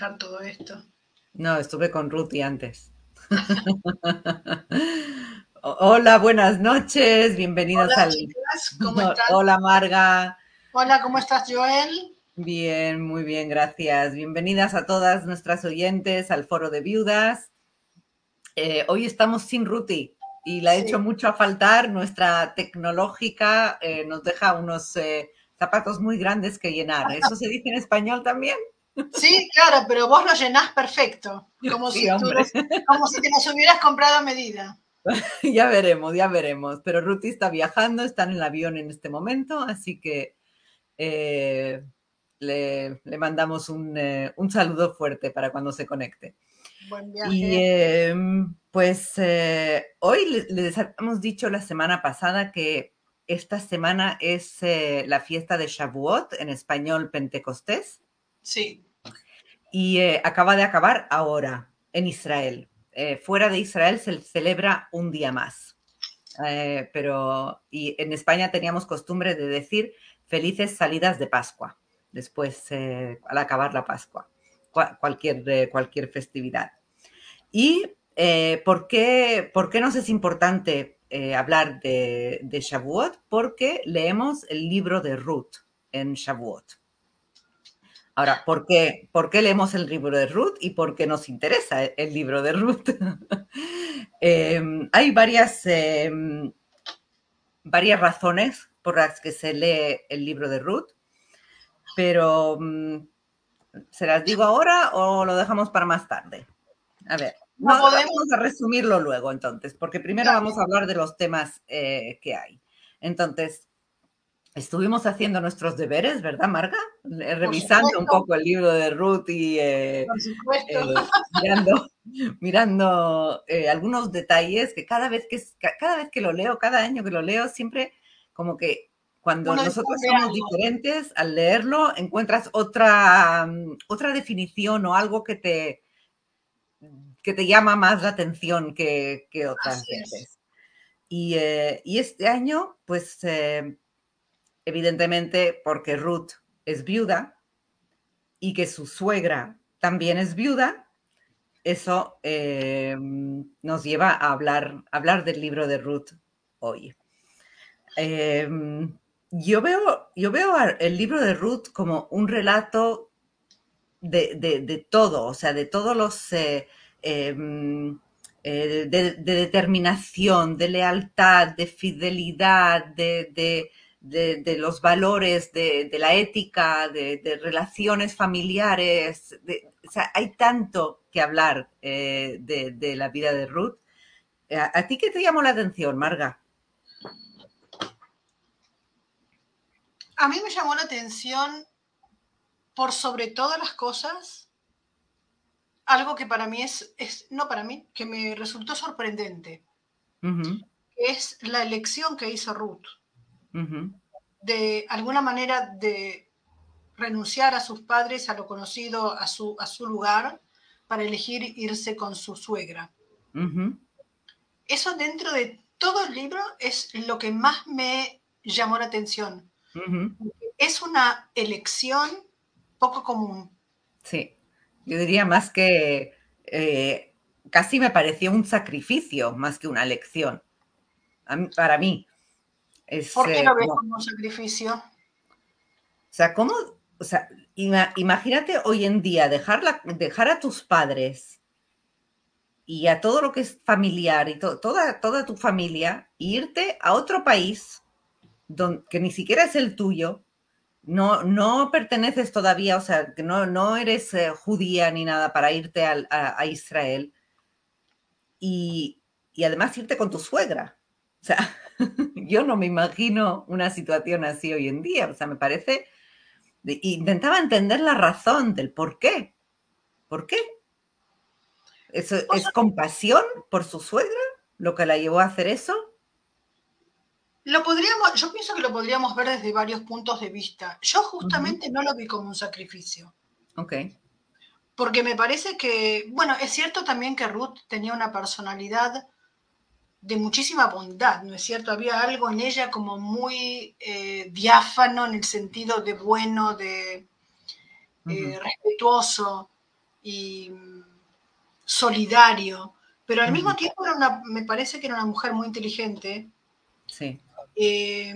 [0.00, 0.82] manejar todo esto.
[1.34, 2.92] No, estuve con Ruthie antes.
[5.62, 8.10] Hola, buenas noches, bienvenidos Hola, al...
[8.10, 9.24] chicas, ¿cómo están?
[9.30, 10.38] Hola, Marga.
[10.72, 12.16] Hola, ¿cómo estás, Joel?
[12.34, 14.14] Bien, muy bien, gracias.
[14.14, 17.50] Bienvenidas a todas nuestras oyentes al Foro de Viudas.
[18.56, 20.80] Eh, hoy estamos sin Ruti y la ha Sí.
[20.82, 21.90] hecho mucho a faltar.
[21.90, 27.12] Nuestra tecnológica eh, nos deja unos eh, zapatos muy grandes que llenar.
[27.12, 28.56] ¿Eso se dice en español también?
[29.12, 32.30] Sí, claro, pero vos lo llenás perfecto, como, Sí, si, tú
[32.86, 34.78] como si te los hubieras comprado a medida.
[35.42, 36.80] ya veremos, ya veremos.
[36.84, 40.36] Pero Ruti está viajando, está en el avión en este momento, así que
[40.98, 41.82] eh,
[42.38, 46.36] le, le mandamos un, eh, un saludo fuerte para cuando se conecte.
[46.88, 47.34] Buen viaje.
[47.34, 48.14] Y eh,
[48.70, 52.94] pues eh, hoy le- les habíamos dicho la semana pasada que
[53.26, 54.56] esta semana es
[55.06, 58.02] la fiesta de Shavuot, en español Pentecostés,
[58.42, 58.84] Sí,
[59.72, 62.68] y eh, acaba de acabar ahora en Israel.
[62.92, 65.76] Eh, fuera de Israel se celebra un día más.
[66.46, 69.92] Eh, pero y en España teníamos costumbre de decir
[70.26, 71.78] felices salidas de Pascua,
[72.12, 74.28] después al acabar la Pascua,
[74.72, 76.72] cua- cualquier, cualquier festividad.
[77.50, 77.84] ¿Y
[78.64, 80.98] ¿por, qué, por qué nos es importante
[81.36, 83.20] hablar de, de Shavuot?
[83.28, 85.56] Porque leemos el libro de Ruth
[85.90, 86.79] en Shavuot.
[88.20, 91.84] Ahora, ¿por qué, ¿por qué leemos el libro de Ruth y por qué nos interesa
[91.84, 92.88] el, libro de Ruth?
[94.22, 94.62] Eh,
[94.92, 96.12] hay varias, eh,
[97.64, 100.88] varias razones por las que se lee el libro de Ruth,
[101.96, 102.98] pero mm,
[103.90, 106.46] ¿se las digo ahora o lo dejamos para más tarde?
[107.08, 110.86] A ver, No no, podemos- vamos a resumirlo luego entonces, porque primero vamos a hablar
[110.86, 112.60] de los temas eh, que hay.
[113.00, 113.69] Entonces,
[114.54, 116.78] estuvimos haciendo nuestros deberes, ¿verdad, Marga?
[117.04, 120.06] Eh, Revisando un poco el libro de Ruth y eh,
[120.68, 120.84] eh,
[121.42, 121.88] mirando,
[122.40, 126.80] mirando eh, algunos detalles que cada vez que, ca- cada vez que lo leo, cada
[126.80, 127.92] año que lo leo, siempre
[128.32, 128.90] como que
[129.20, 135.34] cuando Uno nosotros somos diferentes, al leerlo encuentras otra, mm, otra definición o algo que
[135.36, 135.84] te,
[137.22, 140.38] que te llama más la atención que, que otras veces.
[141.08, 143.76] Y, eh, y este año, pues eh,
[144.64, 146.32] evidentemente porque Ruth
[146.64, 147.36] es viuda
[148.38, 150.88] y que su suegra también es viuda,
[151.64, 152.96] eso eh,
[153.62, 156.12] nos lleva a hablar, hablar del libro de Ruth
[156.60, 156.94] hoy.
[157.96, 158.48] Eh,
[159.30, 163.10] yo, veo, yo veo el libro de Ruth como un relato
[164.00, 164.60] de, de-
[164.90, 166.32] todo, o sea, de todos los...
[166.32, 166.68] eh,
[167.02, 167.36] eh,
[168.42, 173.30] eh, de, de determinación, de lealtad, de fidelidad, de,
[174.00, 179.38] de- los valores, de, de la ética, de, de relaciones familiares.
[179.42, 183.78] de- o sea, hay tanto que hablar eh, de, la vida de Ruth.
[184.50, 186.40] ¿A, a ti qué te llamó la atención, Marga?
[190.16, 191.66] A mí me llamó la atención,
[192.74, 194.48] por sobre todas las cosas,
[195.86, 199.64] algo que para mí es, es no para mí, que me resultó sorprendente,
[200.96, 202.86] es la elección que hizo Ruth.
[204.42, 206.30] De alguna manera de
[206.96, 210.40] renunciar a sus padres, a lo conocido, a su, a su lugar,
[210.86, 212.92] para elegir irse con su suegra.
[214.66, 219.50] Eso dentro de todo el libro es lo que más me llamó la atención.
[220.58, 222.10] Es una elección
[222.78, 223.50] poco común.
[224.02, 224.36] Sí,
[224.84, 226.14] yo diría más que
[226.46, 227.14] eh,
[227.50, 230.42] casi me pareció un sacrificio más que una lección.
[231.26, 232.06] A mí- para mí.
[232.90, 234.74] Es, ¿Por qué eh, lo ves como- como un sacrificio?
[234.74, 234.82] O
[236.12, 236.52] sea, ¿cómo?
[236.98, 241.40] O sea, ima- imagínate hoy en día dejar, la- dejar a tus padres
[242.66, 246.78] y a todo lo que es familiar y to- toda, toda tu familia, e irte
[246.80, 247.82] a otro país
[248.48, 250.24] don- que ni siquiera es el tuyo,
[250.82, 255.52] no, no perteneces todavía, o sea, que no, no eres eh, judía ni nada para
[255.52, 257.12] irte al- a, a Israel
[258.40, 259.00] y,
[259.32, 260.76] y además irte con tu suegra.
[261.22, 261.56] O sea,
[262.14, 265.86] yo no me imagino una situación así hoy en día, o sea, me parece
[266.62, 269.34] Intentaba entender la razón del por qué.
[270.08, 270.38] ¿Por qué?
[271.88, 274.20] ¿Eso es compasión por su suegra
[274.58, 275.74] lo que la llevó a hacer eso?
[277.44, 280.78] Lo podríamos, yo pienso que lo podríamos ver desde varios puntos de vista.
[280.82, 283.14] Yo justamente no lo vi como un sacrificio.
[283.56, 283.72] Ok.
[284.74, 289.08] Porque me parece que, bueno, es cierto también que Ruth tenía una personalidad
[290.02, 291.70] de muchísima bondad, ¿no es cierto?
[291.70, 297.06] Había algo en ella como muy eh, diáfano en el sentido de bueno, de
[298.08, 299.50] eh, respetuoso.
[300.02, 300.80] y mm,
[301.64, 302.74] solidario,
[303.06, 303.84] pero al mismo tiempo
[304.24, 306.28] me parece que era una mujer muy inteligente.
[306.86, 307.20] Sí.
[307.54, 308.14] Eh,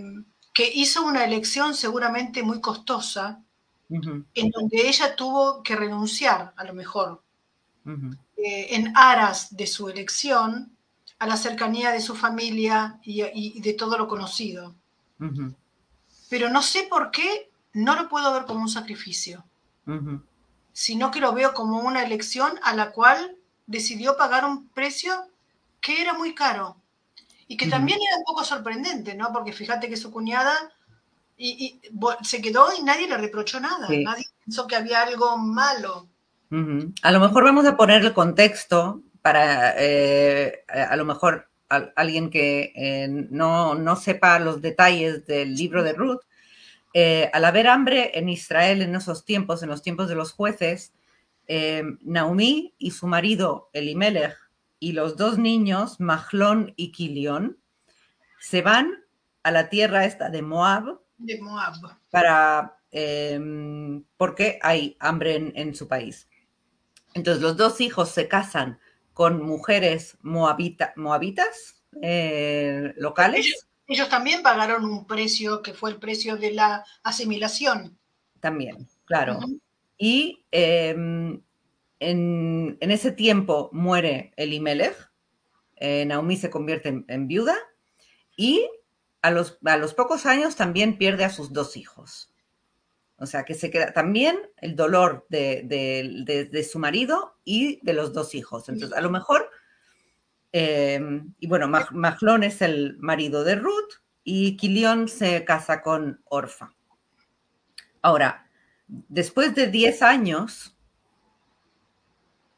[0.53, 3.41] que hizo una elección seguramente muy costosa,
[3.89, 7.23] en donde ella tuvo que renunciar, a lo mejor,
[8.37, 10.74] en aras de su elección,
[11.25, 14.75] a la cercanía de su familia y, de todo lo conocido.
[16.29, 19.43] Pero no sé por qué no lo puedo ver como un sacrificio,
[20.75, 23.37] sino que lo veo como una elección a la cual
[23.67, 25.15] decidió pagar un precio
[25.81, 26.77] que era muy caro
[27.49, 29.33] y que también era un poco sorprendente, ¿no?
[29.33, 30.55] Porque fíjate que su cuñada
[31.39, 31.81] y,
[32.23, 36.07] se quedó y nadie le reprochó nada, nadie pensó que había algo malo.
[37.03, 41.49] A lo mejor vamos a poner el contexto para, eh, a lo mejor,
[41.97, 46.21] alguien que eh, no, no, sepa los detalles del libro de Ruth.
[46.93, 50.93] Eh, al haber hambre en Israel en esos tiempos, en los tiempos de los jueces,
[52.03, 54.37] Naomi y su marido Elimelech
[54.79, 57.57] y los dos niños, Mahlón y Kilión,
[58.41, 59.05] se van
[59.43, 61.01] a la tierra esta de Moab.
[61.17, 61.77] De Moab.
[62.11, 66.29] Para, em, porque hay hambre en, su país.
[67.15, 68.79] Entonces los dos hijos se casan
[69.15, 73.67] con mujeres moabitas eh, locales.
[73.87, 77.97] Ellos, también pagaron un precio que fue el precio de la asimilación.
[78.41, 79.39] También, claro.
[79.97, 81.41] Y em,
[82.01, 85.11] en, ese tiempo muere Elimelech,
[85.77, 87.57] eh, Naomi se convierte en, viuda
[88.37, 88.69] y
[89.23, 92.34] a los, a los, pocos años también pierde a sus dos hijos.
[93.19, 98.35] O sea que se queda también el dolor de, su marido y de los dos
[98.35, 98.69] hijos.
[98.69, 99.51] Entonces, a lo mejor,
[100.53, 101.01] eh,
[101.39, 106.75] y bueno, Mahlón es el marido de Ruth y Kilión se casa con Orfa.
[108.03, 108.51] Ahora,
[108.87, 110.77] después de 10 años,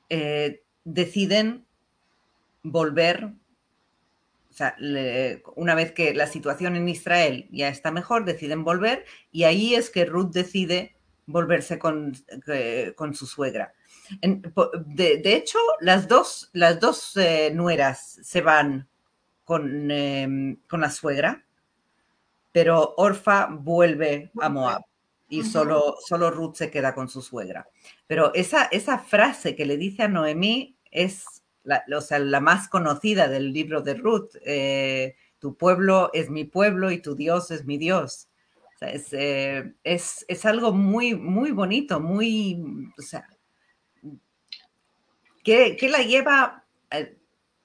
[0.09, 1.67] eh, deciden
[2.63, 3.33] volver,
[4.57, 4.75] o sea,
[5.55, 9.91] una vez que la situación en Israel ya está mejor, deciden volver y ahí es
[9.91, 12.17] que Ruth decide volverse con,
[12.47, 13.75] eh, con su suegra.
[14.23, 18.89] de, hecho, las dos, las dos eh, nueras se van
[19.45, 21.45] con, em, con, la suegra,
[22.51, 24.87] pero Orfa vuelve a Moab
[25.29, 27.69] y solo, solo Ruth se queda con su suegra.
[28.07, 32.69] Pero esa, esa frase que le dice a Noemí es la, o sea, la más
[32.69, 34.31] conocida del libro de Ruth.
[34.45, 38.29] Eh, tu pueblo es mi pueblo y tu Dios es mi Dios.
[38.81, 43.27] Eh, es, es, algo muy, muy bonito, muy, o sea,
[45.43, 46.65] ¿qué, la lleva?
[46.91, 47.17] Eh,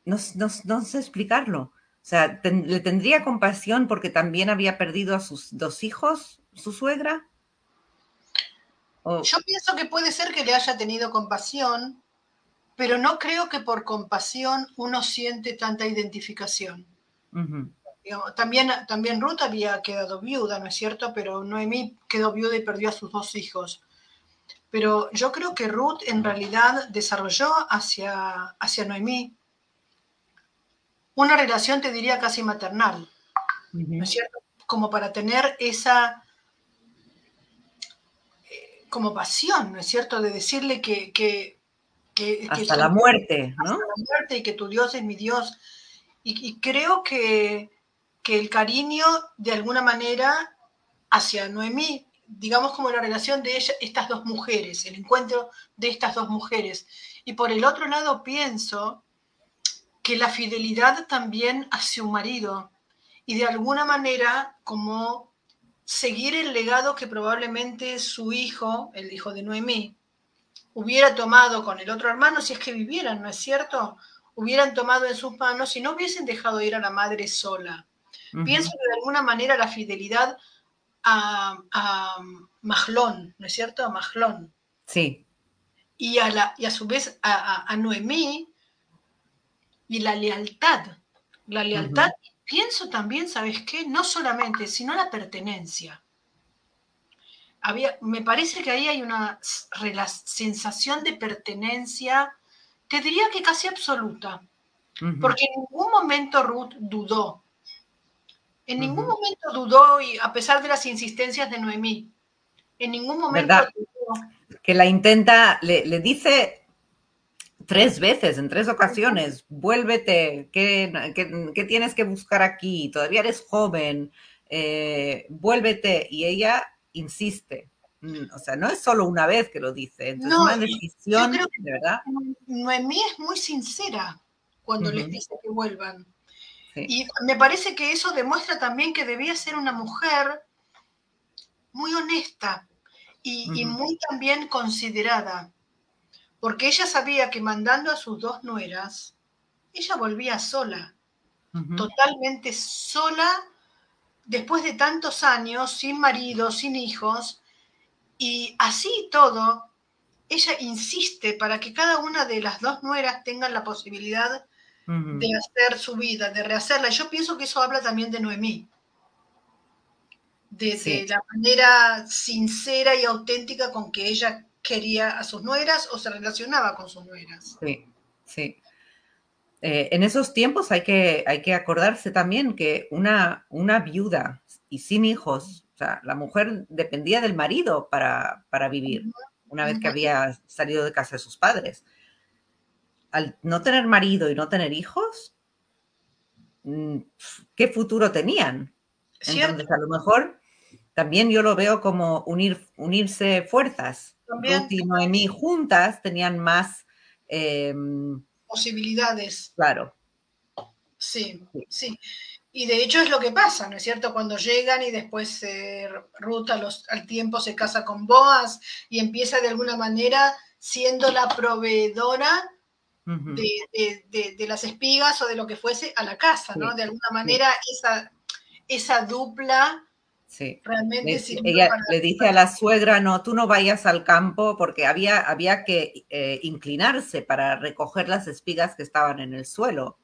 [0.06, 1.62] no, no, sé explicarlo.
[1.62, 7.28] O sea, le tendría compasión porque también había perdido a sus dos hijos, su suegra.
[9.06, 12.01] Yo pienso que puede ser que le haya tenido compasión,
[12.76, 16.86] pero no creo que por compasión uno siente tanta identificación.
[18.36, 21.14] también, también Ruth había quedado viuda, ¿no es cierto?
[21.14, 23.84] Pero Noemí quedó viuda y perdió a sus dos hijos.
[24.70, 29.36] Pero yo creo que Ruth en realidad desarrolló hacia, hacia Noemí
[31.16, 33.08] una relación, te diría, casi maternal,
[33.74, 34.40] ¿no es cierto?
[34.66, 36.24] Como para tener esa
[38.90, 40.22] como pasión, ¿no es cierto?
[40.22, 41.12] De decirle que...
[41.14, 41.61] que,
[42.50, 43.72] hasta la muerte, ¿no?
[43.72, 45.58] Hasta la muerte y que tu Dios es mi Dios.
[46.24, 47.72] Y, creo que,
[48.26, 49.06] el cariño,
[49.38, 50.56] de alguna manera,
[51.10, 56.16] hacia Noemí, digamos como la relación de ella, estas dos mujeres, el encuentro de estas
[56.16, 56.88] dos mujeres.
[57.26, 59.04] Y por el otro lado pienso
[60.02, 62.72] que la fidelidad también hacia un marido
[63.26, 65.32] y de alguna manera como
[65.84, 69.98] seguir el legado que probablemente su hijo, el hijo de Noemí,
[70.74, 73.98] hubiera tomado con el otro hermano si es que vivieran, ¿no es cierto?
[74.36, 77.86] Hubieran tomado en sus manos y no hubiesen dejado ir a la madre sola.
[78.46, 80.38] Pienso que de alguna manera la fidelidad
[81.04, 82.16] a, a
[82.62, 83.86] Mahlón, ¿no es cierto?
[83.86, 84.54] A Mahlón.
[84.86, 85.26] Sí.
[85.98, 88.48] Y a, la, y a su vez a, Noemí
[89.88, 90.98] y la lealtad.
[91.48, 92.12] La lealtad
[92.52, 93.88] pienso también, ¿sabes qué?
[93.88, 96.01] No solamente, sino la pertenencia.
[97.62, 102.34] Había, me parece que ahí hay una sensación de pertenencia,
[102.88, 104.42] te diría que casi absoluta,
[105.20, 107.44] porque en ningún momento Ruth dudó.
[108.66, 112.12] En ningún momento dudó, y a pesar de las insistencias de Noemí,
[112.80, 114.28] en ningún momento dudó.
[114.64, 116.62] Que la intenta, le, le dice
[117.72, 120.92] tres veces, en tres ocasiones, vuélvete, ¿qué,
[121.68, 122.90] tienes que buscar aquí?
[122.92, 124.12] Todavía eres joven,
[124.50, 126.06] eh, vuélvete.
[126.12, 127.70] Y ella insiste,
[128.02, 131.32] Mm, o sea, no es solo una vez que lo dice, entonces no, una decisión,
[131.32, 132.00] de verdad.
[132.48, 134.20] Noemí es muy sincera
[134.64, 136.06] cuando les dice que vuelvan.
[136.76, 140.42] Y me parece que eso demuestra también que debía ser una mujer
[141.74, 142.68] muy honesta
[143.22, 145.52] y, muy también considerada,
[146.40, 149.16] porque ella sabía que mandando a sus dos nueras,
[149.74, 150.96] ella volvía sola,
[151.78, 153.30] totalmente sola,
[154.32, 157.42] después de tantos años, sin marido, sin hijos,
[158.18, 159.70] y así todo,
[160.30, 164.46] ella insiste para que cada una de las dos nueras tenga la posibilidad
[164.88, 166.90] de hacer su vida, de rehacerla.
[166.90, 168.70] Yo pienso que eso habla también de Noemí,
[170.50, 176.10] de, la manera sincera y auténtica con que ella quería a sus nueras o se
[176.10, 177.58] relacionaba con sus nueras.
[177.60, 177.86] Sí,
[178.24, 178.62] sí.
[179.62, 184.80] Eh, en esos tiempos hay que, hay que acordarse también que una, una viuda y
[184.80, 189.12] sin hijos, o sea, la mujer dependía del marido para, para vivir,
[189.48, 191.86] una vez que había salido de casa de sus padres.
[193.12, 195.36] Al no tener marido y no tener hijos,
[196.64, 196.98] mm,
[197.56, 198.74] ¿qué futuro tenían?
[199.20, 200.40] Entonces, a lo mejor
[200.94, 204.18] también yo lo veo como unir, unirse fuerzas.
[204.28, 206.86] Ruth y Noemí juntas tenían más
[207.28, 209.54] em, posibilidades.
[209.56, 209.96] Claro.
[210.98, 211.98] Sí, sí,
[212.52, 214.14] Y de hecho es lo que pasa, ¿no es cierto?
[214.14, 215.90] Cuando llegan y después eh,
[216.20, 222.52] Ruth al tiempo se casa con Boaz y empieza de alguna manera siendo la proveedora
[223.06, 226.76] de, las espigas o de lo que fuese a la casa, ¿no?
[226.76, 228.12] De alguna manera esa,
[228.68, 229.84] esa dupla
[230.32, 230.62] Sí.
[230.64, 235.20] Realmente Ella le dice a la suegra, no, tú no vayas al campo porque había,
[235.20, 239.98] había que eh, inclinarse para recoger las espigas que estaban en el suelo.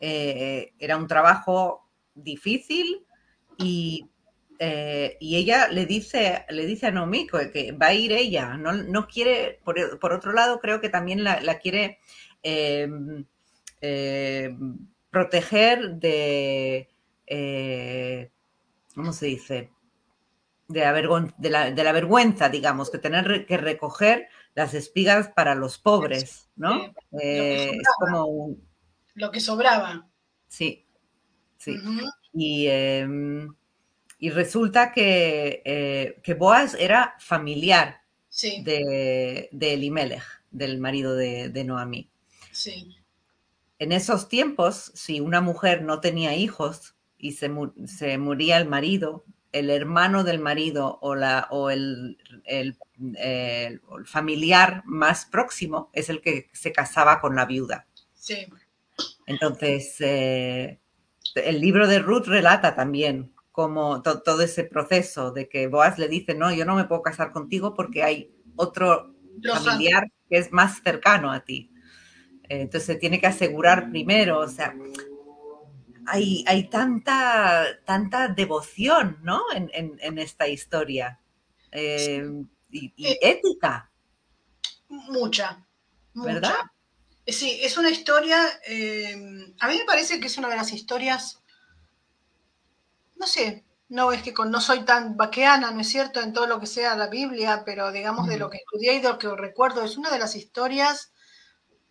[0.00, 3.06] Eh, era un trabajo difícil
[3.56, 4.10] y,
[4.58, 8.74] eh, y, ella le dice, le dice a Nomiko que va a ir ella, no,
[8.74, 12.00] no quiere, por, por, otro lado creo que también la, la quiere
[12.42, 13.24] Em,
[13.80, 14.78] em,
[15.10, 16.88] proteger de,
[18.98, 19.70] ¿cómo se dice?
[20.66, 24.26] De la, de, la, vergüenza, digamos, que tener que recoger
[24.56, 26.92] las espigas para los pobres, ¿no?
[27.22, 28.56] Eh, es como
[29.14, 30.10] Lo que sobraba.
[30.48, 30.84] Sí,
[31.58, 31.76] sí.
[32.32, 33.54] y, em,
[34.18, 38.02] y, resulta que, eh, que, Boaz era familiar
[38.42, 42.10] de, de Elimelech, del marido de, de Noamí.
[42.50, 42.96] Sí.
[43.78, 47.50] En esos tiempos, si una mujer no tenía hijos y se,
[47.86, 52.76] se moría el marido, el hermano del marido o, la, o el, el,
[54.04, 57.86] familiar más próximo es el que se casaba con la viuda.
[58.14, 58.46] Sí.
[59.26, 60.78] Entonces, eh,
[61.34, 66.34] el libro de Ruth relata también como todo ese proceso de que Boaz le dice,
[66.34, 71.32] no, yo no me puedo casar contigo porque hay otro familiar que es más cercano
[71.32, 71.72] a ti.
[72.48, 74.74] Entonces se tiene que asegurar primero, o sea,
[76.08, 79.42] hay, hay tanta, tanta devoción, ¿no?
[79.52, 81.20] En, esta historia.
[81.70, 82.24] Eh,
[82.70, 83.90] y, eh, ética.
[84.88, 85.64] Mucha,
[86.14, 86.56] ¿Verdad?
[87.26, 89.12] Sí, es una historia, eh,
[89.60, 91.42] a mí me parece que es una de las historias,
[93.16, 96.58] no sé, no es que no soy tan vaqueana, ¿no es cierto?, en todo lo
[96.58, 99.82] que sea la Biblia, pero digamos de lo que estudié y de lo que recuerdo,
[99.82, 101.12] es una de las historias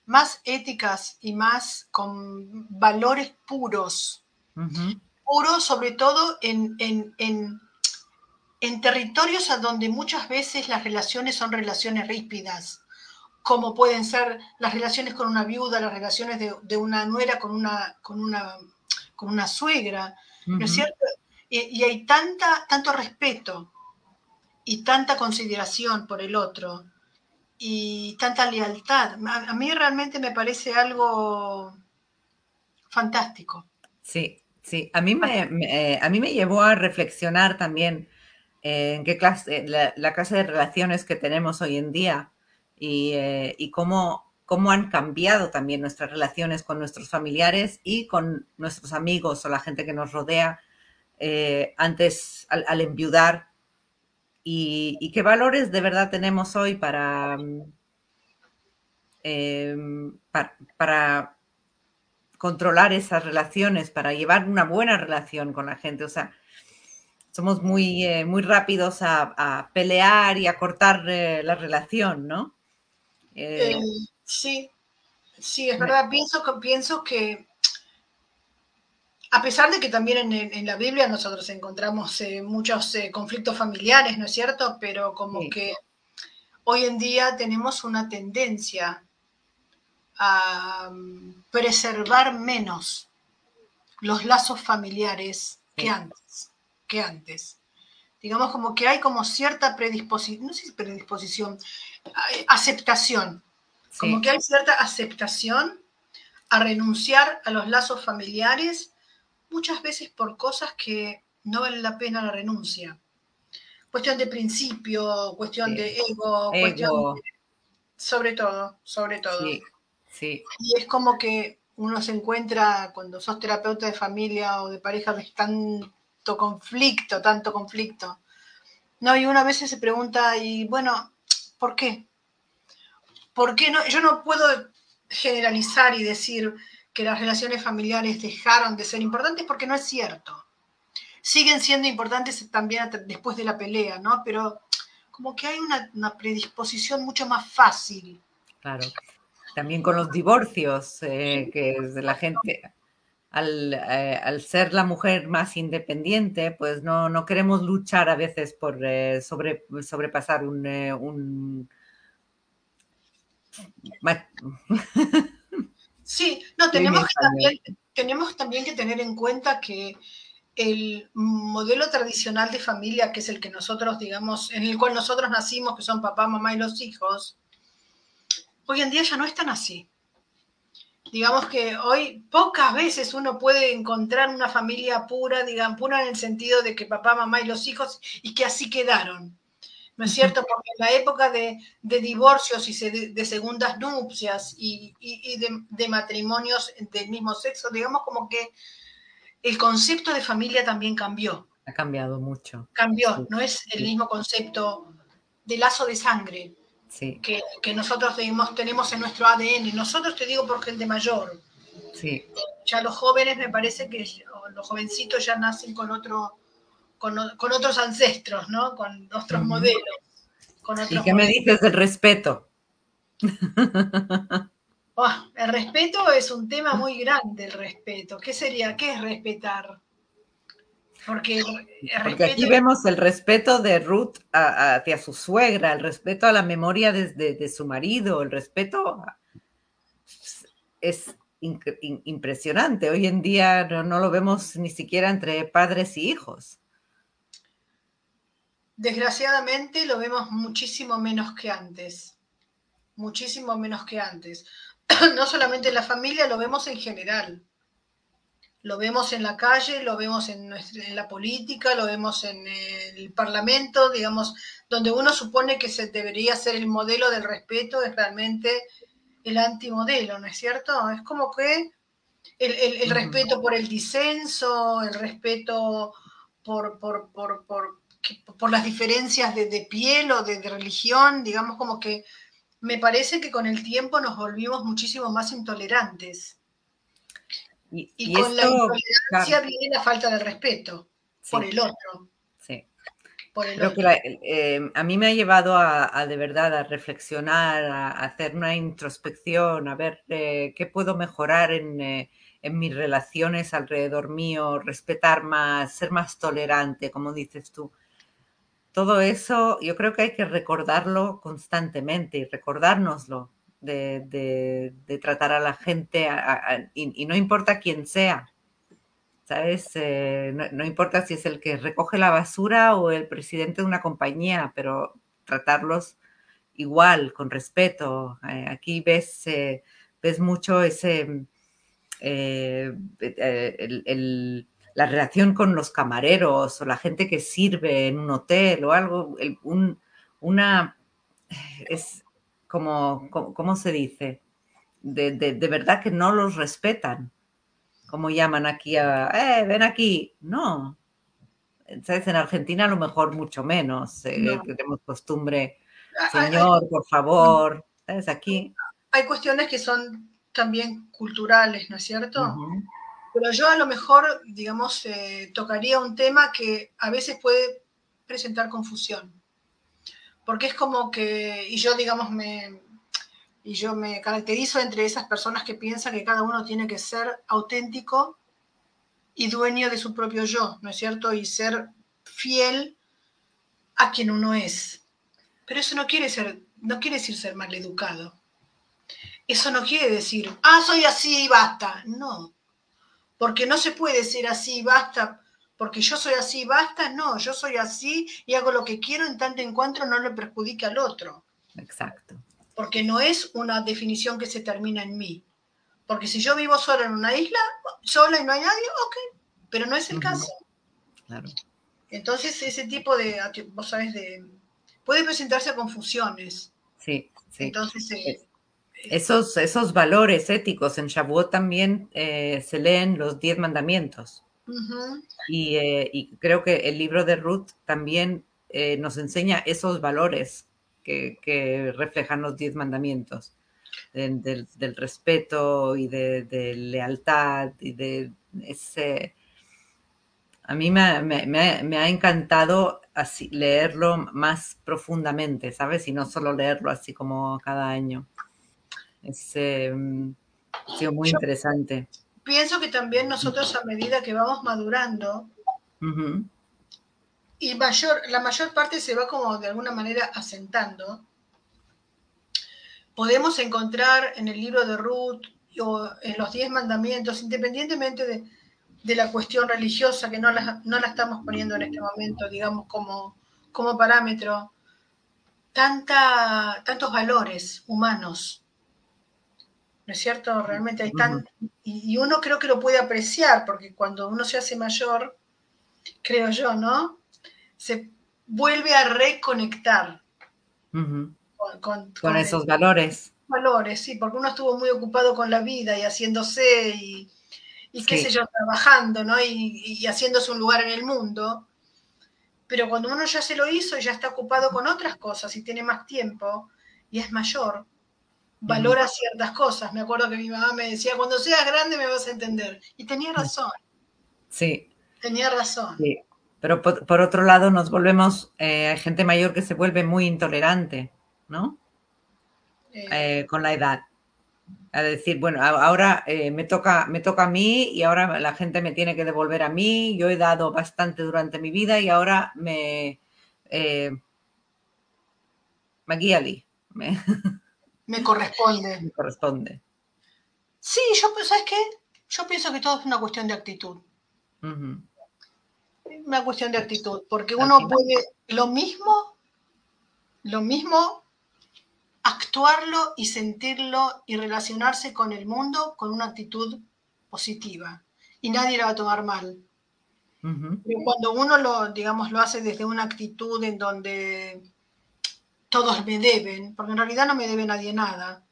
[0.07, 4.25] más éticas y más con valores puros.
[5.23, 7.61] Puros sobre todo en, en,
[8.81, 12.81] territorios a donde muchas veces las relaciones son relaciones ríspidas,
[13.43, 17.97] como pueden ser las relaciones con una viuda, las relaciones de, una nuera con una,
[18.01, 18.55] con una,
[19.15, 21.05] con una suegra, ¿no es cierto?
[21.49, 23.73] Y, y, hay tanta, tanto respeto
[24.63, 26.85] y tanta consideración por el otro,
[27.57, 29.17] y tanta lealtad.
[29.27, 31.75] A, mí realmente me parece algo
[32.89, 33.65] fantástico.
[34.01, 34.89] Sí, sí.
[34.93, 38.09] A mí me, eh, a mí me llevó a reflexionar también
[38.61, 42.31] eh, en qué clase, la, clase de relaciones que tenemos hoy en día
[42.75, 48.47] y, eh, y cómo, cómo han cambiado también nuestras relaciones con nuestros familiares y con
[48.57, 50.59] nuestros amigos o la gente que nos rodea.
[51.77, 53.47] antes, al, al enviudar,
[54.49, 57.37] y, qué valores de verdad tenemos hoy para,
[59.21, 60.17] em,
[60.77, 61.35] para,
[62.37, 66.05] controlar esas relaciones, para llevar una buena relación con la gente.
[66.05, 66.31] O sea,
[67.31, 72.55] somos muy, eh, muy rápidos a, pelear y a cortar eh, la relación, ¿no?
[73.35, 73.75] Eh,
[74.23, 74.71] sí,
[75.37, 76.09] sí, es verdad.
[76.09, 77.46] Pienso, pienso que
[79.31, 84.17] a pesar de que también en, la Biblia nosotros encontramos eh, muchos eh, conflictos familiares,
[84.17, 84.77] ¿no es cierto?
[84.79, 85.73] Pero como que
[86.63, 89.03] hoy en día tenemos una tendencia
[90.17, 93.09] a mm, preservar menos
[93.99, 96.51] los lazos familiares que antes,
[96.87, 97.57] que antes.
[98.21, 101.59] Digamos como que hay como cierta predisposición, no sé si predisposición,
[102.47, 103.43] aceptación,
[103.99, 105.79] como que hay cierta aceptación
[106.49, 108.91] a renunciar a los lazos familiares
[109.49, 112.99] muchas veces por cosas que no valen la pena la renuncia.
[113.89, 117.15] Cuestión de principio, cuestión de ego, cuestión
[117.97, 119.39] sobre todo, sobre todo.
[120.09, 124.79] Sí, Y es como que uno se encuentra cuando sos terapeuta de familia o de
[124.79, 128.19] pareja, ves tanto conflicto, tanto conflicto.
[128.99, 131.11] No, y una vez se pregunta, y bueno,
[131.59, 132.07] ¿por qué?
[133.33, 133.85] ¿Por qué no?
[133.87, 134.69] Yo no puedo
[135.09, 136.55] generalizar y decir,
[136.97, 140.47] que las relaciones familiares dejaron de ser importantes porque no es cierto.
[141.21, 144.23] Siguen siendo importantes también después de la pelea, ¿no?
[144.25, 144.61] Pero
[145.11, 148.19] como que hay una, predisposición mucho más fácil.
[148.61, 148.83] Claro.
[149.53, 156.49] También con los divorcios, eh, que la gente, eh, al, ser la mujer más independiente,
[156.49, 161.69] pues no, no queremos luchar a veces por eh, sobre, sobrepasar un, un
[166.07, 167.59] Sí, no, tenemos que, también,
[167.93, 169.97] tenemos también que tener en cuenta que
[170.55, 175.29] el modelo tradicional de familia, que es el que nosotros, digamos, en el cual nosotros
[175.29, 177.35] nacimos, que son papá, mamá y los hijos,
[178.67, 179.89] hoy en día ya no es tan así.
[181.11, 186.15] Digamos que hoy pocas veces uno puede encontrar una familia pura, digan, pura en el
[186.15, 189.37] sentido de que papá, mamá y los hijos, y que así quedaron.
[189.97, 190.45] ¿No es cierto?
[190.47, 194.93] Porque en la época de, divorcios y de, segundas nupcias y,
[195.69, 198.51] de, matrimonios del mismo sexo, digamos como que
[199.43, 201.47] el concepto de familia también cambió.
[201.65, 202.69] Ha cambiado mucho.
[202.73, 204.93] Cambió, no es el mismo concepto
[205.43, 206.55] de lazo de sangre
[207.61, 209.75] que, nosotros tenemos, tenemos en nuestro ADN.
[209.75, 211.41] Nosotros te digo por gente mayor.
[211.93, 212.25] Sí.
[212.65, 214.05] Ya los jóvenes me parece que
[214.53, 216.39] los jovencitos ya nacen con otro
[216.97, 218.75] con, otros ancestros, ¿no?
[218.75, 219.83] Con otros modelos.
[220.89, 222.49] ¿Y qué me dices del respeto?
[224.99, 228.17] Oh, el respeto es un tema muy grande, el respeto.
[228.17, 228.75] ¿Qué sería?
[228.75, 229.79] ¿Qué es respetar?
[231.05, 231.43] Porque,
[232.19, 237.47] aquí vemos el respeto de Ruth hacia su suegra, el respeto a la memoria de,
[237.47, 239.03] su marido, el respeto
[240.81, 242.89] es impresionante.
[242.89, 246.59] Hoy en día no, lo vemos ni siquiera entre padres y hijos.
[248.77, 252.15] Desgraciadamente lo vemos muchísimo menos que antes,
[252.95, 254.45] muchísimo menos que antes.
[255.15, 257.43] No solamente en la familia, lo vemos en general.
[258.61, 260.51] Lo vemos en la calle, lo vemos en,
[260.93, 264.35] la política, lo vemos en el parlamento, digamos,
[264.69, 268.51] donde uno supone que se debería ser el modelo del respeto, es realmente
[269.23, 270.89] el antimodelo, ¿no es cierto?
[270.91, 271.71] Es como que
[272.37, 275.93] el, respeto por el disenso, el respeto
[276.43, 277.86] por, por, por
[278.49, 282.05] las diferencias de, piel o de, religión, digamos como que
[282.61, 286.39] me parece que con el tiempo nos volvimos muchísimo más intolerantes.
[287.69, 290.87] Y, con la intolerancia viene la falta de respeto
[291.29, 292.09] por el otro.
[292.39, 292.65] Sí.
[293.33, 298.35] Creo que eh, a mí me ha llevado a, de verdad a reflexionar, a, hacer
[298.35, 302.09] una introspección, a ver eh, qué puedo mejorar en, eh,
[302.41, 307.71] en mis relaciones alrededor mío, respetar más, ser más tolerante, como dices tú
[308.77, 315.55] todo eso yo creo que hay que recordarlo constantemente y recordárnoslo de, tratar a la
[315.55, 316.07] gente
[316.75, 318.31] y, no importa quién sea,
[319.23, 319.71] ¿sabes?
[319.73, 323.81] Eh, no, importa si es el que recoge la basura o el presidente de una
[323.81, 324.93] compañía, pero
[325.25, 325.97] tratarlos
[326.53, 328.19] igual, con respeto.
[328.29, 329.63] Eh, aquí ves, eh,
[330.03, 331.25] ves mucho ese...
[331.99, 332.87] el
[334.77, 339.17] la relación con los camareros o la gente que sirve en un hotel o algo,
[340.19, 340.77] una,
[341.67, 342.05] es
[342.47, 344.21] como, ¿cómo se dice?
[344.83, 347.11] De, verdad que no los respetan.
[347.89, 350.13] Como llaman aquí a, eh, ven aquí.
[350.21, 350.77] No.
[351.83, 352.07] ¿Sabes?
[352.07, 354.05] En Argentina a lo mejor mucho menos.
[354.05, 355.57] Eh, tenemos costumbre,
[356.11, 357.65] señor, por favor.
[357.87, 358.07] ¿Sabes?
[358.07, 358.53] Aquí.
[358.91, 362.35] Hay cuestiones que son también culturales, ¿no es cierto?
[363.19, 367.63] Pero yo a lo mejor, digamos, eh, tocaría un tema que a veces puede
[368.05, 369.11] presentar confusión.
[370.23, 372.61] Porque es como que, y yo, digamos, me,
[373.43, 377.23] y yo me caracterizo entre esas personas que piensan que cada uno tiene que ser
[377.27, 378.19] auténtico
[379.15, 381.11] y dueño de su propio yo, ¿no es cierto?
[381.11, 381.69] Y ser
[382.03, 382.77] fiel
[383.77, 384.85] a quien uno es.
[385.47, 388.13] Pero eso no quiere, ser, no quiere decir ser mal educado.
[389.27, 391.83] Eso no quiere decir, ah, soy así y basta.
[391.87, 392.36] No,
[393.17, 395.21] porque no se puede ser así y basta,
[395.57, 396.89] porque yo soy así y basta.
[396.89, 400.11] No, yo soy así y hago lo que quiero en tanto en cuanto no le
[400.11, 401.23] perjudique al otro.
[401.55, 402.15] Exacto.
[402.55, 405.23] Porque no es una definición que se termina en mí.
[405.87, 407.39] Porque si yo vivo sola en una isla,
[407.81, 410.31] sola y no hay nadie, ok, pero no es el caso.
[411.07, 411.29] Claro.
[411.89, 413.19] Entonces, ese tipo de,
[413.53, 414.25] vos sabes, de,
[414.83, 416.51] puede presentarse a confusiones.
[416.77, 417.45] Sí, sí.
[417.45, 418.26] Entonces, eh,
[418.85, 424.23] esos, esos valores éticos en Shavuot también eh, se leen los diez mandamientos.
[425.27, 428.23] y, eh, y, creo que el libro de Ruth también
[428.79, 430.47] nos enseña esos valores
[430.83, 433.37] que, que reflejan los diez mandamientos
[433.93, 438.11] del, respeto y de, lealtad y de
[438.43, 439.15] ese...
[440.43, 445.87] A mí me, ha encantado así leerlo más profundamente, ¿sabes?
[445.89, 448.07] Y no solo leerlo así como cada año.
[449.07, 450.13] Es, em,
[450.51, 451.87] ha sido muy interesante.
[452.23, 455.29] Pienso que también nosotros a medida que vamos madurando,
[457.39, 461.05] y mayor, la mayor parte se va como de alguna manera asentando,
[462.95, 465.21] podemos encontrar en el libro de Ruth
[465.61, 468.25] o en los diez mandamientos, independientemente
[468.83, 472.67] de, la cuestión religiosa, que no la, no la, estamos poniendo en este momento, digamos,
[472.67, 473.15] como,
[473.53, 474.51] como parámetro,
[475.53, 478.43] tanta, tantos valores humanos.
[479.87, 480.43] ¿No es cierto?
[480.43, 481.25] Realmente hay tan...
[481.63, 485.17] Y, uno creo que lo puede apreciar, porque cuando uno se hace mayor,
[486.01, 486.99] creo yo, ¿no?
[487.55, 487.89] Se
[488.25, 490.03] vuelve a reconectar
[491.61, 493.13] con, esos valores.
[493.27, 497.09] Valores, sí, porque uno estuvo muy ocupado con la vida y haciéndose y,
[497.85, 499.15] qué sé yo, trabajando, ¿no?
[499.23, 501.47] Y, haciéndose un lugar en el mundo.
[502.45, 505.43] Pero cuando uno ya se lo hizo y ya está ocupado con otras cosas y
[505.43, 506.49] tiene más tiempo
[506.91, 507.65] y es mayor,
[508.39, 509.73] valora ciertas cosas.
[509.73, 512.61] Me acuerdo que mi mamá me decía, cuando seas grande me vas a entender.
[512.77, 513.51] Y tenía razón.
[514.29, 514.69] Sí.
[515.01, 515.77] Tenía razón.
[515.77, 515.99] Sí.
[516.39, 520.91] Pero por, otro lado nos volvemos, eh, hay gente mayor que se vuelve muy intolerante.
[521.27, 521.57] ¿no?
[522.73, 523.81] Eh, con la edad.
[524.71, 528.61] A decir, bueno, ahora eh, me, toca, me toca a mí y ahora la gente
[528.61, 529.97] me tiene que devolver a mí.
[529.97, 532.99] Yo he dado bastante durante mi vida y ahora me...
[533.49, 533.91] Eh,
[535.85, 535.97] me,
[536.73, 536.99] me
[538.03, 538.81] corresponde.
[538.81, 539.61] Me corresponde.
[540.59, 541.55] Sí, yo, pues, ¿sabes qué?
[542.09, 543.77] Yo pienso que todo es una cuestión de actitud.
[544.41, 547.95] Una cuestión de actitud, porque uno puede
[548.27, 549.17] lo mismo,
[550.23, 551.03] lo mismo
[552.03, 556.59] actuarlo y sentirlo y relacionarse con el mundo con una actitud
[557.09, 557.83] positiva.
[558.21, 559.37] Y nadie la va a tomar mal.
[560.21, 564.41] Pero cuando uno lo, digamos, lo hace desde una actitud en donde
[565.49, 568.23] todos me deben, porque en realidad no me debe nadie nada.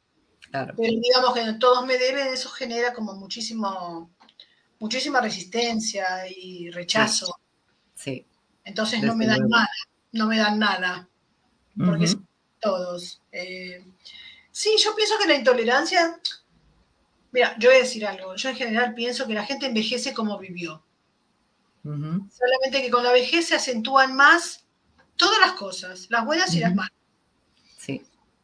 [0.50, 4.10] Pero digamos que todos me deben, eso genera como muchísimo,
[4.78, 7.38] muchísima resistencia y rechazo.
[7.94, 8.26] Sí.
[8.64, 9.68] Entonces no me dan nada,
[10.12, 11.08] no me dan nada.
[11.76, 12.10] Porque
[12.60, 13.20] todos.
[13.32, 13.84] Eh,
[14.50, 16.20] sí, yo pienso que la intolerancia,
[17.32, 20.38] mira, yo voy a decir algo, yo en general pienso que la gente envejece como
[20.38, 20.82] vivió.
[21.82, 24.64] Solamente que con la vejez se acentúan más
[25.14, 26.90] todas las cosas, las buenas y las malas.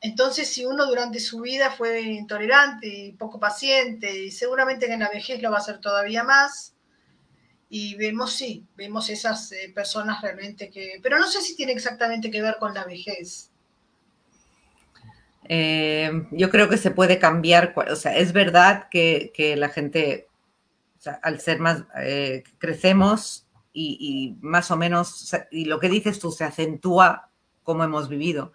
[0.03, 5.09] Entonces, si uno durante su vida fue intolerante y poco paciente, y seguramente en la
[5.09, 6.75] vejez lo va a ser todavía más,
[7.69, 12.33] y vemos, sí, vemos esas eh, personas realmente que, pero no sé si tiene exactamente
[12.33, 13.51] que ver con la vejez.
[15.45, 20.27] Eh, yo creo que se puede cambiar, o sea, es verdad que, la gente,
[21.23, 26.45] al ser más, eh, crecemos y, más o menos, y lo que dices tú se
[26.45, 27.31] acentúa
[27.63, 28.53] como hemos vivido,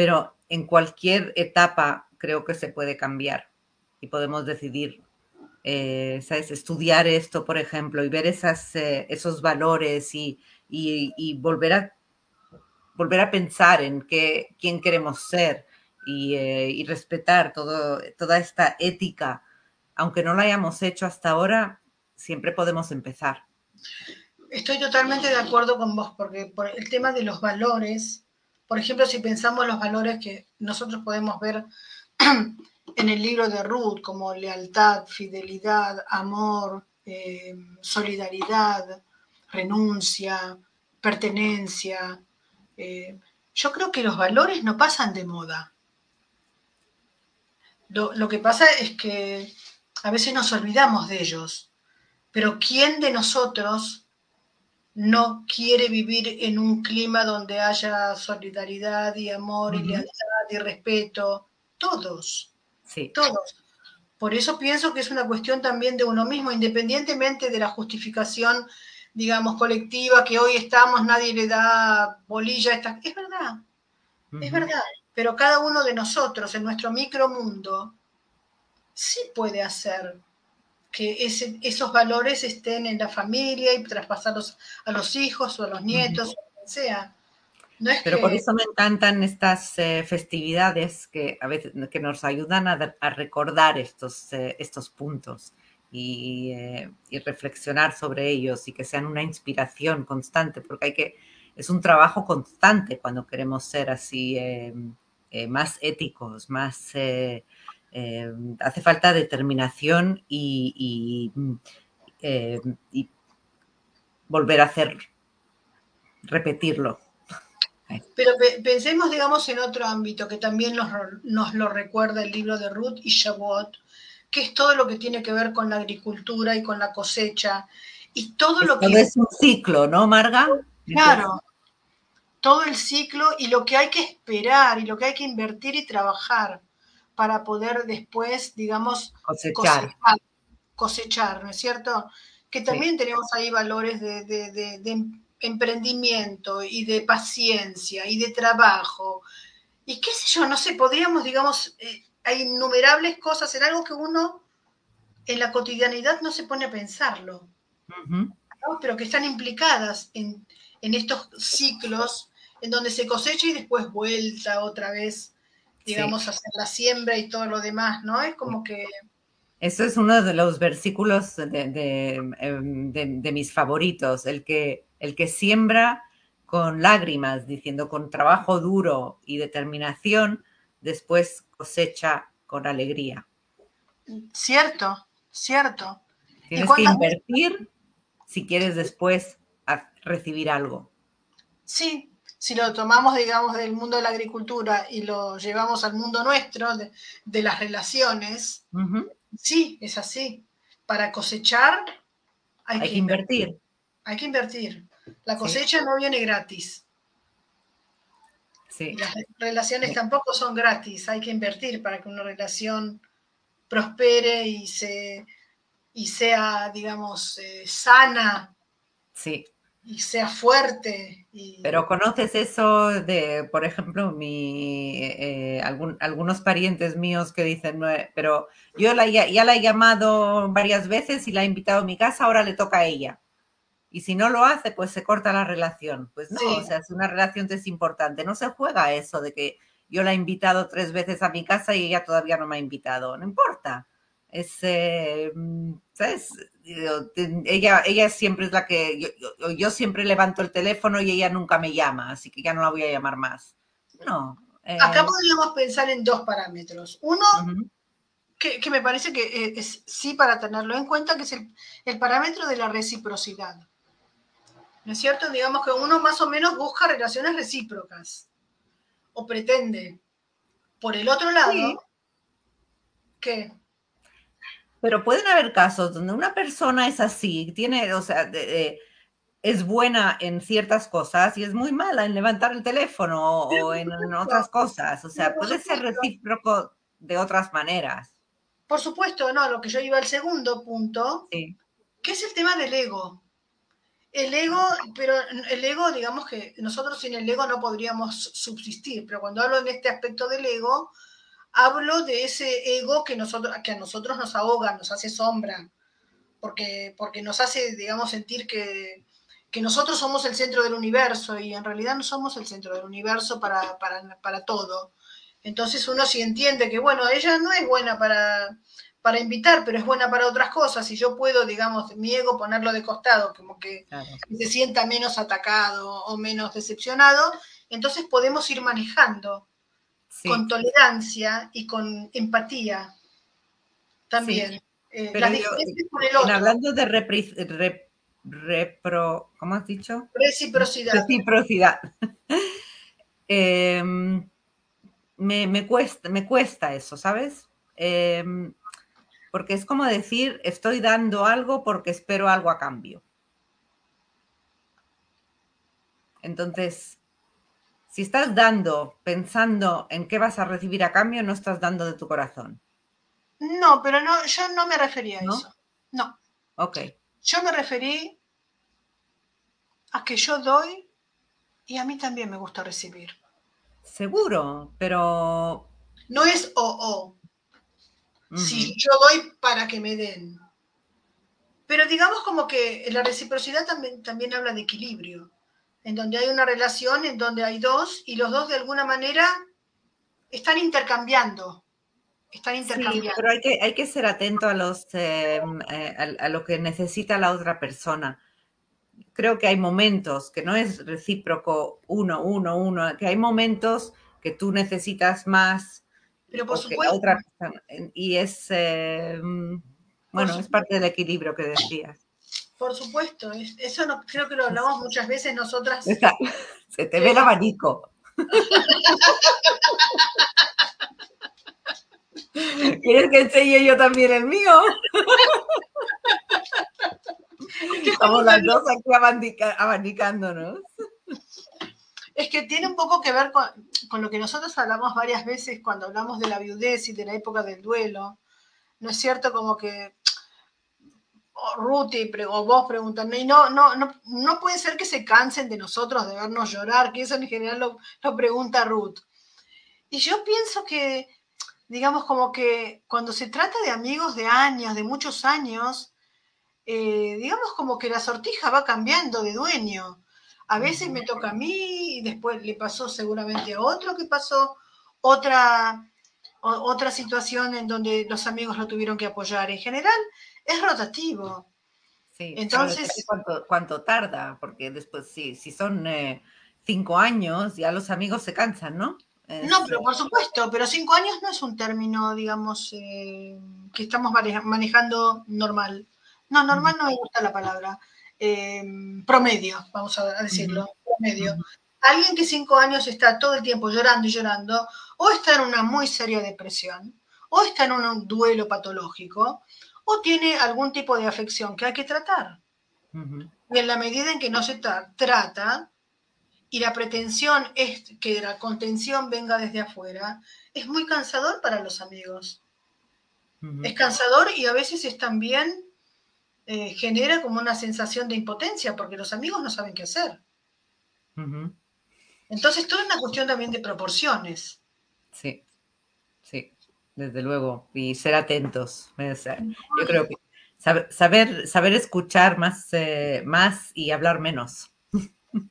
[0.00, 3.50] pero en cualquier etapa creo que se puede cambiar
[4.00, 5.02] y podemos decidir,
[5.62, 6.50] eh, ¿sabes?
[6.50, 10.40] Estudiar esto, por ejemplo, y ver esas, esos valores y,
[11.38, 11.94] volver, a,
[12.94, 15.66] volver a pensar en qué, quién queremos ser
[16.06, 19.42] eh, y, respetar todo, toda esta ética,
[19.96, 21.82] aunque no la hayamos hecho hasta ahora,
[22.16, 23.44] siempre podemos empezar.
[24.48, 28.24] Estoy totalmente de acuerdo con vos, porque por el tema de los valores,
[28.70, 31.64] por ejemplo, si pensamos los valores que nosotros podemos ver
[32.20, 39.02] en el libro de Ruth, como lealtad, fidelidad, amor, eh, solidaridad,
[39.50, 40.56] renuncia,
[41.00, 42.22] pertenencia,
[42.76, 43.18] eh,
[43.52, 45.74] yo creo que los valores no pasan de moda.
[47.88, 49.52] Lo, que pasa es que
[50.04, 51.72] a veces nos olvidamos de ellos.
[52.30, 54.06] Pero ¿quién de nosotros
[54.94, 60.10] no quiere vivir en un clima donde haya solidaridad y amor y lealtad
[60.50, 61.48] y respeto?
[61.78, 62.52] Todos.
[62.84, 63.10] Sí.
[63.14, 63.56] Todos.
[64.18, 68.68] Por eso pienso que es una cuestión también de uno mismo, independientemente de la justificación,
[69.14, 72.74] digamos, colectiva, que hoy estamos, nadie le da bolilla.
[72.74, 73.00] Esta...
[73.02, 73.62] Es verdad,
[74.42, 74.82] es verdad.
[75.14, 77.94] Pero cada uno de nosotros, en nuestro micromundo,
[78.92, 80.20] sí puede hacer
[80.90, 85.82] que esos valores estén en la familia y traspasarlos a los hijos o a los
[85.82, 87.14] nietos, o quien sea.
[88.04, 92.76] Pero por eso me encantan estas eh, festividades que a veces que nos ayudan a,
[93.10, 95.54] recordar estos, eh, estos puntos
[95.90, 101.16] eh, y, reflexionar sobre ellos y que sean una inspiración constante, porque hay que,
[101.56, 104.38] es un trabajo constante cuando queremos ser así
[105.48, 106.92] más éticos, más
[108.60, 111.32] hace falta determinación y,
[112.92, 113.10] y
[114.30, 114.96] volver a hacer,
[116.22, 117.00] repetirlo.
[118.14, 123.00] Pero pensemos, digamos, en otro ámbito que también nos, lo recuerda el libro de Ruth
[123.02, 123.76] y Shavuot,
[124.30, 127.66] que es todo lo que tiene que ver con la agricultura y con la cosecha.
[128.14, 128.86] Y todo lo que...
[128.86, 130.48] Es un ciclo, ¿no, Marga?
[130.86, 131.42] Claro,
[132.40, 135.74] todo el ciclo y lo que hay que esperar y lo que hay que invertir
[135.74, 136.60] y trabajar
[137.20, 139.94] para poder después, digamos, cosechar,
[140.74, 142.10] cosechar, ¿no es cierto?
[142.48, 145.06] Que también tenemos ahí valores de, de
[145.40, 149.20] emprendimiento y de paciencia y de trabajo.
[149.84, 153.92] Y qué sé yo, no sé, podríamos, digamos, eh, hay innumerables cosas en algo que
[153.92, 154.42] uno
[155.26, 157.48] en la cotidianidad no se pone a pensarlo,
[158.80, 160.46] pero que están implicadas en,
[160.80, 162.30] estos ciclos
[162.62, 165.34] en donde se cosecha y después vuelta otra vez,
[165.84, 168.20] digamos, hacer la siembra y todo lo demás, ¿no?
[168.22, 168.84] Es como que...
[169.58, 175.26] Eso es uno de los versículos de, em, de mis favoritos, el que el que
[175.26, 176.04] siembra
[176.46, 180.44] con lágrimas, diciendo con trabajo duro y determinación,
[180.80, 183.26] después cosecha con alegría.
[184.32, 186.02] Cierto, cierto.
[186.48, 187.70] Tienes que invertir
[188.26, 189.38] si quieres después
[190.02, 190.90] recibir algo.
[191.64, 196.24] Sí, si lo tomamos, digamos, del mundo de la agricultura y lo llevamos al mundo
[196.24, 198.64] nuestro, de, las relaciones,
[199.36, 200.44] sí, es así.
[200.86, 201.84] Para cosechar
[202.64, 203.58] hay, que, invertir.
[204.04, 204.86] Hay que invertir.
[205.24, 206.84] La cosecha no viene gratis.
[208.68, 208.94] Sí.
[208.94, 213.00] Las relaciones tampoco son gratis, hay que invertir para que una relación
[213.68, 215.26] prospere y, se,
[215.92, 218.54] y sea, digamos, eh, sana.
[219.12, 219.46] Sí.
[219.82, 221.26] Y sea fuerte.
[221.62, 227.80] Pero conoces eso de, por ejemplo, mi, eh, algunos parientes míos que dicen,
[228.14, 231.96] pero yo la, ya la he llamado varias veces y la he invitado a mi
[231.96, 233.20] casa, ahora le toca a ella
[233.90, 236.10] y si no lo hace, pues se corta la relación.
[236.14, 239.58] Pues no, o sea, si una relación es importante, no se juega eso de que
[239.88, 242.60] yo la he invitado tres veces a mi casa y ella todavía no me ha
[242.60, 243.88] invitado, no importa.
[244.28, 245.32] Es, eh,
[246.00, 246.30] ¿sabes?
[246.64, 249.14] Ella, ella siempre es la que,
[249.58, 252.70] yo, siempre levanto el teléfono y ella nunca me llama, así que ya no la
[252.70, 253.54] voy a llamar más.
[254.06, 254.38] No.
[254.64, 256.98] Eh, Acá podríamos pensar en dos parámetros.
[257.02, 257.26] Uno,
[258.38, 261.36] que, me parece que eh, es sí para tenerlo en cuenta, que es
[261.84, 263.56] el parámetro de la reciprocidad.
[264.86, 265.28] ¿no es cierto?
[265.28, 268.30] Digamos que uno más o menos busca relaciones recíprocas
[269.12, 270.00] o pretende.
[270.80, 271.84] Por el otro lado,
[273.20, 273.52] ¿qué?
[274.80, 278.30] Pero pueden haber casos donde una persona es así, tiene, o sea,
[279.42, 283.90] es buena en ciertas cosas y es muy mala en levantar el teléfono o en,
[284.14, 285.04] otras cosas.
[285.04, 288.14] O sea, puede ser recíproco de otras maneras.
[288.66, 292.72] Por supuesto, no, lo que yo iba al segundo punto, que es el tema del
[292.72, 293.22] ego.
[294.12, 294.60] El ego,
[294.94, 295.14] pero
[295.50, 299.68] el ego, digamos que nosotros sin el ego no podríamos subsistir, pero cuando hablo en
[299.68, 300.90] este aspecto del ego,
[301.52, 305.70] hablo de ese ego que, nosotros, que a nosotros nos ahoga, nos hace sombra,
[306.40, 309.04] porque, porque nos hace, digamos, sentir que,
[309.60, 313.40] nosotros somos el centro del universo y en realidad no somos el centro del universo
[313.40, 314.92] para, para, para todo.
[315.42, 318.56] Entonces uno sí entiende que, bueno, ella no es buena para,
[319.02, 322.72] para invitar, pero es buena para otras cosas, y yo puedo, digamos, mi ego ponerlo
[322.72, 323.86] de costado, como que
[324.36, 327.32] se sienta menos atacado o menos decepcionado,
[327.70, 329.48] entonces podemos ir manejando
[330.24, 332.94] con tolerancia y con empatía
[334.08, 334.60] también.
[334.90, 335.12] Eh,
[336.28, 336.84] hablando de
[338.24, 340.08] repro, ¿cómo has dicho?
[340.14, 340.94] Reciprocidad.
[340.94, 341.80] Reciprocidad.
[343.32, 344.28] Em,
[345.16, 347.48] me, cuesta, me cuesta eso, ¿sabes?
[347.76, 348.52] Em,
[349.30, 353.04] porque es como decir, estoy dando algo porque espero algo a cambio.
[356.22, 356.98] Entonces,
[357.90, 361.94] si estás dando pensando en qué vas a recibir a cambio, no estás dando de
[361.94, 362.60] tu corazón.
[363.40, 365.54] No, pero no, yo no me refería a eso.
[365.92, 366.18] No.
[366.54, 366.78] Ok.
[367.22, 368.18] Yo me referí
[369.92, 370.88] a que yo doy
[371.66, 373.10] y a mí también me gusta recibir.
[373.82, 375.68] Seguro, pero...
[376.08, 377.16] No es o
[378.30, 378.36] o.
[378.36, 380.38] Si yo doy para que me den.
[381.66, 385.30] Pero digamos como que la reciprocidad también, también habla de equilibrio,
[385.82, 389.26] en donde hay una relación, en donde hay dos, y los dos de alguna manera
[390.30, 391.64] están intercambiando.
[392.30, 393.10] Están intercambiando.
[393.16, 397.18] pero hay que, hay que ser atento a, los, eh, eh, a lo que necesita
[397.18, 398.20] la otra persona
[399.12, 404.30] creo que hay momentos que no es recíproco uno, uno, uno, que hay momentos que
[404.30, 405.84] tú necesitas más.
[406.30, 406.96] Pero por supuesto.
[406.96, 407.18] Otra
[407.94, 409.20] y es, eh,
[410.12, 412.09] bueno, es parte del equilibrio que decías.
[412.60, 415.86] Por supuesto, eso no, creo que lo hablamos muchas veces nosotras.
[416.68, 417.90] Se te ve el abanico.
[422.82, 424.60] ¿Quieres que enseñe yo también el mío?
[427.82, 428.90] Estamos las dos aquí
[429.56, 430.58] abanicándonos.
[432.14, 435.86] Es que tiene un poco que ver con, lo que nosotros hablamos varias veces cuando
[435.86, 438.18] hablamos de la viudez y de la época del duelo.
[438.80, 439.32] ¿No es cierto?
[439.32, 439.94] Como que
[441.56, 441.94] Ruth
[442.28, 446.14] o vos preguntan, no, no, no, no puede ser que se cansen de nosotros de
[446.14, 449.00] vernos llorar, que eso en general lo, pregunta Ruth.
[449.88, 451.08] Y yo pienso que,
[451.68, 455.92] digamos, como que cuando se trata de amigos de años, de muchos años,
[456.66, 460.02] eh, digamos como que la sortija va cambiando de dueño.
[460.48, 464.56] A veces me toca a mí y después le pasó seguramente a otro que pasó
[465.00, 465.90] otra,
[466.42, 469.50] otra situación en donde los amigos lo tuvieron que apoyar.
[469.50, 469.98] En general
[470.50, 471.46] es rotativo.
[472.10, 472.90] Sí, Entonces,
[473.48, 474.36] ¿cuánto, tarda?
[474.40, 476.22] Porque después, sí, si son eh,
[476.64, 478.98] cinco años, ya los amigos se cansan, ¿no?
[479.48, 483.38] No, pero por supuesto, pero cinco años no es un término, digamos, eh,
[483.72, 485.86] que estamos manejando normal.
[486.28, 487.78] No, normal no me gusta la palabra.
[488.18, 488.64] Eh,
[489.06, 491.36] promedio, vamos a decirlo, promedio.
[491.80, 494.66] Alguien que cinco años está todo el tiempo llorando y llorando,
[494.98, 499.44] o está en una muy seria depresión, o está en un duelo patológico,
[499.90, 502.40] o tiene algún tipo de afección que hay que tratar.
[502.92, 504.60] Y en la medida en que no se
[504.96, 505.70] trata,
[506.48, 510.20] y la pretensión es que la contención venga desde afuera,
[510.54, 512.42] es muy cansador para los amigos.
[513.62, 515.64] Es cansador y a veces es también
[516.46, 520.20] eh, genera como una sensación de impotencia porque los amigos no saben qué hacer.
[522.28, 524.60] Entonces, todo es una cuestión también de proporciones.
[525.10, 525.44] Sí,
[526.22, 526.54] sí,
[527.00, 527.68] desde luego.
[527.74, 528.92] Y ser atentos.
[528.96, 530.14] Yo creo que
[530.60, 534.72] saber, saber escuchar más, eh, más y hablar menos.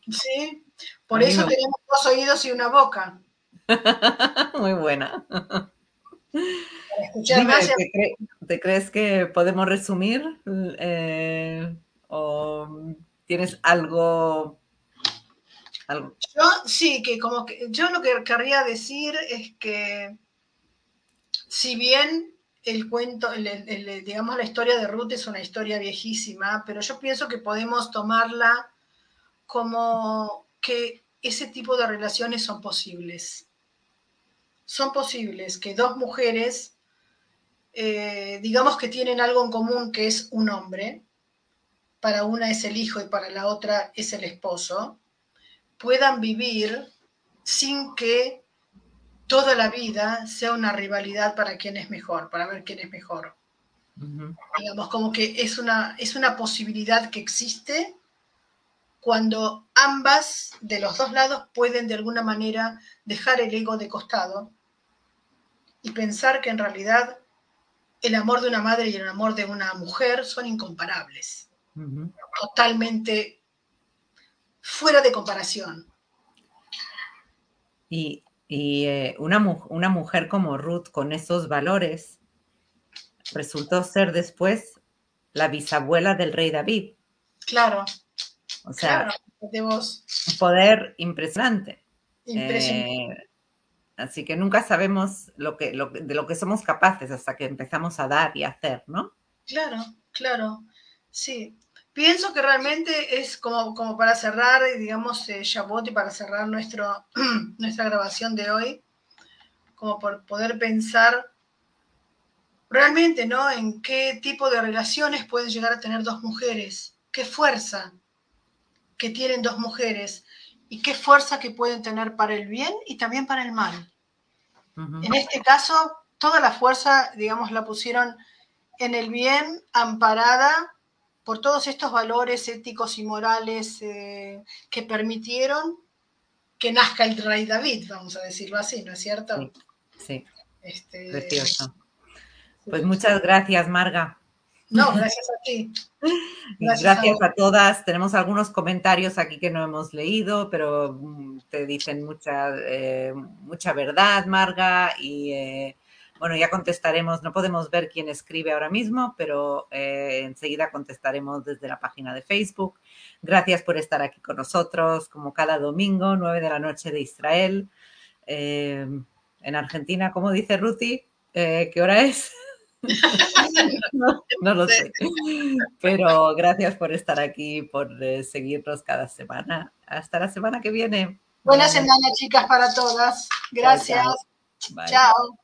[0.09, 0.63] Sí,
[1.07, 3.19] por eso tenemos dos oídos y una boca.
[4.59, 5.25] Muy buena.
[8.47, 10.23] ¿te, crees que podemos resumir?
[10.79, 11.75] Eh,
[12.07, 14.59] ¿O tienes algo,
[15.87, 20.17] Yo sí, que como que yo lo que querría decir es que
[21.49, 22.33] si bien
[22.63, 27.37] el cuento, digamos la historia de Ruth es una historia viejísima, pero yo pienso que
[27.37, 28.71] podemos tomarla
[29.45, 33.47] como que ese tipo de relaciones son posibles.
[34.65, 36.79] Son posibles que dos mujeres
[37.73, 41.03] eh, digamos que tienen algo en común que es un hombre,
[41.99, 44.99] para una es el hijo y para la otra es el esposo,
[45.77, 46.91] puedan vivir
[47.43, 48.43] sin que
[49.29, 53.35] toda la vida sea una rivalidad para quién es mejor, para ver quién es mejor.
[53.95, 57.95] Digamos, como que es una, es una posibilidad que existe
[58.99, 64.51] cuando ambas de los dos lados pueden de alguna manera dejar el ego de costado
[65.81, 67.19] y pensar que en realidad
[68.01, 71.49] el amor de una madre y el amor de una mujer son incomparables.
[72.41, 73.41] Totalmente
[74.61, 75.85] fuera de comparación.
[77.89, 79.37] Y, eh, una,
[79.69, 82.19] una, mujer como Ruth con esos valores
[83.31, 84.81] resultó ser después
[85.33, 86.93] la bisabuela del rey David.
[87.45, 87.85] Claro.
[88.65, 89.81] O sea, un
[90.39, 91.83] poder impresionante.
[92.25, 93.23] Impresionante.
[93.23, 93.29] Eh,
[93.99, 98.07] Así que nunca sabemos lo que, de lo que somos capaces hasta que empezamos a
[98.07, 99.11] dar y a hacer, ¿no?
[99.45, 100.63] Claro, claro.
[101.11, 101.59] Sí.
[101.99, 107.05] Pienso que realmente es como, como para cerrar, digamos, eh, y para cerrar nuestro,
[107.57, 108.81] nuestra grabación de hoy,
[109.75, 111.29] como por poder pensar
[112.69, 113.51] realmente, ¿no?
[113.51, 117.91] En qué tipo de relaciones pueden llegar a tener dos mujeres, qué fuerza
[118.97, 120.23] que tienen dos mujeres
[120.69, 123.91] y qué fuerza que pueden tener para el bien y también para el mal.
[124.77, 128.15] En este caso, toda la fuerza, digamos, la pusieron
[128.77, 130.73] en el bien, amparada
[131.29, 135.77] por todos estos valores éticos y morales eh, que permitieron
[136.57, 139.37] que nazca el rey David, vamos a decirlo así, ¿no es cierto?
[139.37, 139.51] Sí,
[140.07, 140.25] sí.
[140.63, 141.75] Este, Precioso.
[142.67, 144.17] Pues muchas gracias, Marga.
[144.71, 145.71] No, gracias a ti.
[146.59, 147.85] Gracias, a, todas.
[147.85, 153.73] Tenemos algunos comentarios aquí que no hemos leído, pero mm, te dicen mucha, eh, mucha
[153.73, 155.77] verdad, Marga, y eh,
[156.19, 157.23] bueno, ya contestaremos.
[157.23, 162.21] No podemos ver quién escribe ahora mismo, pero eh, enseguida contestaremos desde la página de
[162.21, 162.79] Facebook.
[163.21, 167.69] Gracias por estar aquí con nosotros, como cada domingo, 9 de la noche de Israel.
[168.27, 171.03] en Argentina, como dice Ruti,
[171.33, 172.31] ¿qué hora es?
[174.41, 174.91] no, lo sé.
[175.81, 179.73] Pero gracias por estar aquí, por eh, seguirnos cada semana.
[179.85, 181.19] Hasta la semana que viene.
[181.43, 183.27] Buena semana, chicas, para todas.
[183.51, 184.05] Gracias.
[184.87, 185.38] chao.